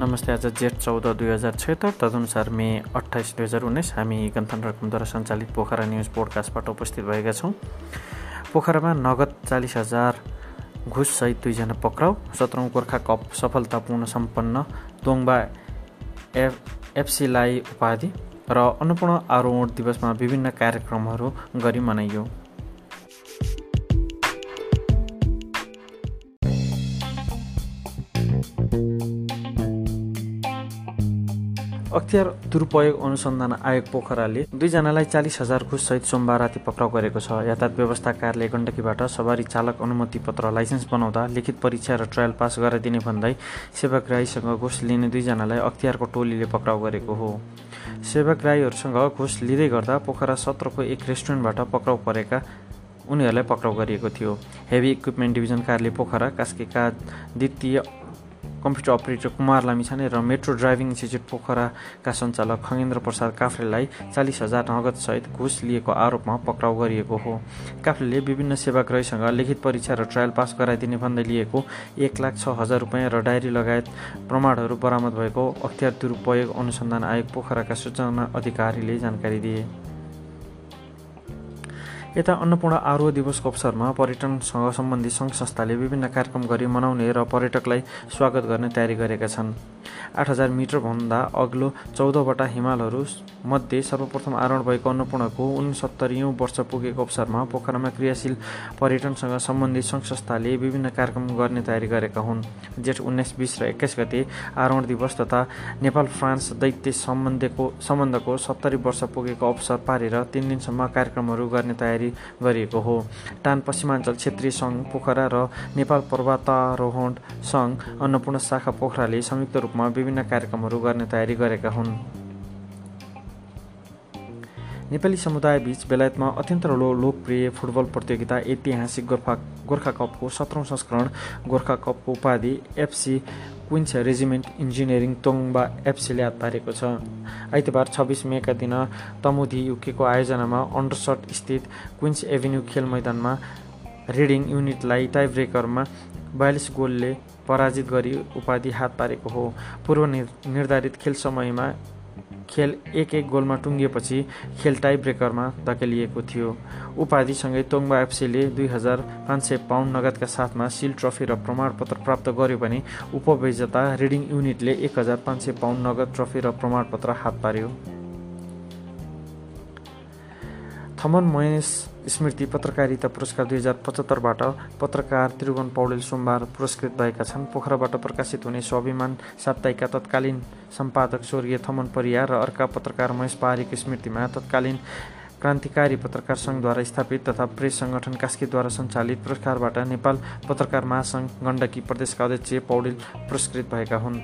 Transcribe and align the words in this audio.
नमस्ते 0.00 0.32
आज 0.32 0.46
जेठ 0.58 0.74
चौध 0.74 1.06
दुई 1.18 1.28
हजार 1.28 1.56
छत्तर 1.60 1.90
तदनुसार 2.00 2.48
मे 2.58 2.68
अठाइस 2.96 3.34
दुई 3.36 3.44
हजार 3.44 3.62
उन्नाइस 3.68 3.92
हामी 3.94 4.16
गन्थन 4.34 4.62
रकमद्वारा 4.64 5.04
सञ्चालित 5.04 5.50
पोखरा 5.54 5.84
न्युज 5.86 6.08
पोडकास्टबाट 6.14 6.68
उपस्थित 6.68 7.04
भएका 7.04 7.32
छौँ। 7.32 7.52
पोखरामा 8.52 8.92
नगद 8.96 9.34
चालिस 9.48 9.76
हजार 9.76 10.20
घुससहित 10.88 11.42
दुईजना 11.44 11.74
पक्राउ 11.84 12.14
सत्रौँ 12.38 12.68
गोर्खा 12.72 12.98
कप 13.08 13.28
सफलतापूर्ण 13.40 14.04
सम्पन्न 14.14 14.64
दोङबा 15.04 15.36
एफ 16.44 16.96
एफसीलाई 16.96 17.60
उपाधि 17.72 18.10
र 18.50 18.58
अन्नपूर्ण 18.80 19.20
आरोहण 19.36 19.76
दिवसमा 19.76 20.10
विभिन्न 20.22 20.50
कार्यक्रमहरू 20.60 21.32
गरी 21.64 21.80
मनाइयो। 21.90 22.24
अख्तियार 31.90 32.26
दुरुपयोग 32.46 33.00
अनुसन्धान 33.02 33.52
आयोग 33.66 33.84
पोखराले 33.92 34.42
दुईजनालाई 34.54 35.04
चालिस 35.04 35.40
हजार 35.40 35.62
घुससहित 35.66 36.04
सोमबार 36.06 36.38
राति 36.40 36.60
पक्राउ 36.62 36.88
गरेको 36.88 37.18
छ। 37.18 37.42
यातायात 37.42 37.74
व्यवस्था 37.76 38.12
कार्यालय 38.14 38.48
गण्डकीबाट 38.48 39.02
सवारी 39.10 39.42
चालक 39.44 39.82
अनुमति 39.82 40.18
पत्र 40.22 40.50
लाइसेन्स 40.54 40.86
बनाउँदा 40.86 41.26
लिखित 41.34 41.58
परीक्षा 41.58 41.94
र 41.96 42.06
ट्रायल 42.06 42.32
पास 42.38 42.58
गराइदिने 42.62 42.98
भन्दै 43.02 43.34
सेवाग्राहीसँग 43.74 44.54
घुस 44.54 44.82
लिने 44.86 45.08
दुईजनालाई 45.10 45.58
अख्तियारको 45.58 46.04
टोलीले 46.14 46.46
पक्राउ 46.46 46.78
गरेको 46.78 47.14
हो। 47.14 47.30
सेवाग्राहीहरूसँग 48.06 48.98
घुस 49.10 49.42
लिँदै 49.42 49.68
गर्दा 49.68 49.98
पोखरा 50.06 50.34
सत्रको 50.38 50.82
एक 50.94 51.08
रेस्टुरेन्टबाट 51.08 51.58
पक्राउ 51.74 51.96
परेका 52.06 52.42
उनीहरूलाई 53.10 53.42
पक्राउ 53.42 53.74
गरिएको 53.74 54.08
थियो। 54.14 54.38
हेभी 54.70 54.90
इक्विपमेन्ट 54.90 55.34
डिभिजन 55.34 55.60
कार्यालय 55.66 55.90
पोखरा 55.98 56.28
कास्केका 56.38 56.88
द्वितीय 57.34 57.82
कम्प्युटर 58.62 58.92
अपरेटर 58.92 59.28
कुमार 59.36 59.64
लामिछाने 59.64 60.08
र 60.08 60.20
मेट्रो 60.22 60.54
ड्राइभिङ 60.54 60.88
इन्स्टिच्युट 60.88 61.22
पोखराका 61.30 62.12
सञ्चालक 62.12 62.60
खगेन्द्र 62.64 62.98
प्रसाद 63.00 63.32
काफ्रेलाई 63.38 63.88
चालिस 64.14 64.42
हजार 64.42 64.64
नगदसहित 64.70 65.28
घुस 65.32 65.62
लिएको 65.64 65.92
आरोपमा 65.92 66.36
पक्राउ 66.46 66.78
गरिएको 66.78 67.16
हो। 67.16 67.40
काफ्रेले 67.84 68.20
विभिन्न 68.20 68.54
सेवाग्राहीसँग 68.56 69.24
लिखित 69.30 69.60
परीक्षा 69.62 69.94
र 69.94 70.04
ट्रायल 70.06 70.30
पास 70.36 70.56
गराइदिने 70.58 70.96
भन्दै 70.96 71.24
लिएको 71.24 71.64
एक 71.98 72.20
लाख 72.20 72.36
छ 72.36 72.56
हजार 72.60 72.80
रुपियाँ 72.80 73.10
र 73.10 73.20
डायरी 73.22 73.50
लगायत 73.50 73.88
प्रमाणहरू 74.28 74.76
बरामद 74.76 75.14
भएको 75.14 75.44
अख्तियार 75.64 75.92
दुरुपयोग 76.00 76.56
अनुसन्धान 76.56 77.04
आयोग 77.04 77.32
पोखराका 77.34 77.74
सूचना 77.74 78.30
अधिकारीले 78.36 78.98
जानकारी 78.98 79.40
दिए। 79.40 79.64
यता 82.10 82.34
अन्नपूर्ण 82.34 82.74
आरोह 82.90 83.10
दिवसको 83.14 83.48
अवसरमा 83.48 83.90
पर्यटनसँग 83.94 84.70
सम्बन्धित 84.74 85.12
सङ्घ 85.12 85.30
संस्थाले 85.32 85.74
विभिन्न 85.76 86.06
कार्यक्रम 86.10 86.42
गरी 86.50 86.66
मनाउने 86.66 87.06
र 87.12 87.22
पर्यटकलाई 87.22 87.80
स्वागत 88.10 88.44
गर्ने 88.50 88.68
तयारी 88.68 88.94
गरेका 88.98 89.26
छन्। 89.26 89.54
आठ 90.18 90.30
हजार 90.30 90.48
मिटरभन्दा 90.50 91.18
अग्लो 91.34 91.68
चौधवटा 91.96 92.44
हिमालहरू 92.50 93.04
मध्ये 93.46 93.82
सर्वप्रथम 93.82 94.34
आरोहण 94.34 94.62
भएको 94.66 94.90
अन्नपूर्णको 94.90 95.44
उनसत्तरीौँ 95.58 96.32
वर्ष 96.40 96.58
पुगेको 96.70 97.02
अवसरमा 97.02 97.44
पोखरामा 97.46 97.88
क्रियाशील 97.94 98.34
पर्यटनसँग 98.80 99.36
सम्बन्धित 99.46 99.84
सङ्घ 99.84 100.02
संस्थाले 100.02 100.56
विभिन्न 100.56 100.88
कार्यक्रम 100.98 101.28
गर्ने 101.38 101.62
तयारी 101.62 101.86
गरेका 101.86 102.20
हुन्। 102.20 102.42
जेठ 102.80 103.00
उन्नाइस 103.00 103.34
बिस 103.38 103.60
र 103.62 103.64
एक्काइस 103.70 103.94
गते 103.98 104.26
आरोहण 104.58 104.86
दिवस 104.86 105.16
तथा 105.20 105.46
नेपाल 105.82 106.06
फ्रान्स 106.18 106.52
दैत्य 106.58 106.92
सम्बन्धको 107.06 107.72
सम्बन्धको 107.88 108.36
सत्तरी 108.48 108.76
वर्ष 108.82 109.02
पुगेको 109.14 109.52
अवसर 109.52 109.76
पारेर 109.86 110.22
तिन 110.32 110.48
दिनसम्म 110.48 110.86
कार्यक्रमहरू 110.90 111.48
गर्ने 111.48 111.74
तयारी 111.74 111.99
गरिएको 112.42 112.80
हो। 112.80 113.06
टान 113.44 113.60
पश्चिमाञ्चल 113.60 114.14
क्षेत्रीय 114.14 114.50
सङ्घ 114.50 114.76
पोखरा 114.92 115.26
र 115.32 115.48
नेपाल 115.76 116.00
पर्वतारोहण 116.10 117.12
सङ्घ 117.52 118.00
अन्नपूर्ण 118.02 118.38
शाखा 118.38 118.70
पोखराले 118.70 119.22
संयुक्त 119.22 119.56
रूपमा 119.56 119.86
विभिन्न 119.86 120.22
कार्यक्रमहरू 120.22 120.78
गर्ने 120.78 121.06
तयारी 121.06 121.34
गरेका 121.34 121.70
हुन्। 121.70 122.19
नेपाली 124.90 125.16
समुदायबीच 125.16 125.86
बेलायतमा 125.86 126.28
अत्यन्त 126.38 126.64
लोकप्रिय 126.66 127.48
फुटबल 127.56 127.84
प्रतियोगिता 127.94 128.38
ऐतिहासिक 128.52 129.06
गोर्खा 129.06 129.34
गोर्खा 129.68 129.90
कपको 129.90 130.28
सत्रौँ 130.28 130.64
संस्करण 130.64 131.08
गोर्खा 131.48 131.74
कपको 131.84 132.12
उपाधि 132.12 132.50
FC 132.76 133.18
Queens 133.68 133.94
Regiment 134.08 134.46
Engineering 134.60 135.14
Tongba 135.24 135.62
एफसीले 135.86 136.22
हात 136.22 136.38
पारेको 136.40 136.72
छ। 136.72 136.82
आइतबार 137.54 137.86
छब्बिस 137.94 138.24
मेका 138.26 138.52
दिन 138.58 138.74
तमुदी 139.24 139.60
युकेको 139.66 140.04
आयोजनामा 140.04 140.60
अन्डरसट 140.74 141.30
स्थित 141.38 141.68
क्विन्स 142.00 142.24
एभिन्यू 142.36 142.62
खेल 142.68 142.84
मैदानमा 142.90 143.36
रिडिङ 144.10 144.50
युनिटलाई 144.50 145.06
टाई 145.14 145.26
ब्रेकरमा 145.38 145.84
बयालिस 146.34 146.68
गोलले 146.76 147.12
पराजित 147.48 147.86
गरी 147.88 148.18
उपाधि 148.36 148.70
हात 148.80 148.98
पारेको 148.98 149.28
हो। 149.30 149.46
पूर्व 149.86 150.06
निर्धारित 150.50 150.96
खेल 150.96 151.14
समयमा 151.22 151.70
खेल 152.50 152.74
एक 152.94 153.14
एक 153.14 153.28
गोलमा 153.28 153.56
टुङ्गिएपछि 153.64 154.18
खेल 154.60 154.74
टाई 154.76 154.96
ब्रेकरमा 154.96 155.46
धकेलिएको 155.66 156.22
थियो। 156.22 156.56
उपाधिसँगै 156.98 157.62
तोङबा 157.70 158.00
एफसीले 158.00 158.44
दुई 158.56 158.66
हजार 158.66 158.98
पाँच 159.28 159.42
सय 159.42 159.56
पाउन्ड 159.70 159.96
नगदका 159.96 160.26
साथमा 160.28 160.68
सिल 160.78 160.92
ट्रफी 161.00 161.24
र 161.24 161.34
प्रमाणपत्र 161.46 161.96
प्राप्त 162.04 162.28
गर्यो 162.40 162.58
भने 162.58 162.82
उपविजेता 163.14 163.82
रिडिङ 164.02 164.28
युनिटले 164.30 164.72
एक 164.86 164.98
हजार 164.98 165.22
पाँच 165.26 165.42
सय 165.42 165.52
पाउन्ड 165.62 165.86
नगद 165.86 166.14
ट्रफी 166.16 166.40
र 166.40 166.50
प्रमाणपत्र 166.60 167.16
हात 167.22 167.40
पार्यो। 167.42 167.68
थमन 171.00 171.24
महेश 171.24 171.66
स्मृति 172.12 172.46
पत्रकारिता 172.52 173.08
पुरस्कार 173.08 173.46
दुई 173.46 173.58
हजार 173.58 173.74
पचहत्तरबाट 173.86 174.42
पत्रकार 174.80 175.30
त्रिभुवन 175.40 175.68
पौडेल 175.76 176.00
सोमबार 176.00 176.44
पुरस्कृत 176.56 176.98
भएका 176.98 177.24
छन्। 177.24 177.44
पोखराबाट 177.52 177.94
प्रकाशित 177.96 178.44
हुने 178.46 178.60
स्वाभिमान 178.60 179.16
साप्ताहिकका 179.44 179.86
तत्कालीन 179.94 180.42
सम्पादक 180.78 181.22
स्वर्गीय 181.24 181.58
थमन 181.58 181.86
परिया 181.94 182.24
र 182.24 182.32
अर्का 182.36 182.66
पत्रकार 182.76 183.12
महेश 183.12 183.34
पहाडीको 183.40 183.76
स्मृतिमा 183.76 184.26
तत्कालीन 184.36 184.76
क्रान्तिकारी 185.40 185.96
पत्रकार 185.96 186.36
सङ्घद्वारा 186.36 186.82
स्थापित 186.84 187.28
तथा 187.28 187.44
प्रेस 187.56 187.78
सङ्गठन 187.80 188.14
कास्कीद्वारा 188.20 188.68
सञ्चालित 188.68 189.24
पुरस्कारबाट 189.24 189.78
नेपाल 189.94 190.20
पत्रकार 190.48 190.84
महासङ्घ 190.84 191.28
गण्डकी 191.44 191.80
प्रदेशका 191.88 192.24
अध्यक्ष 192.24 192.68
पौडेल 192.68 192.96
पुरस्कृत 193.16 193.74
भएका 193.74 193.96
हुन्। 194.04 194.20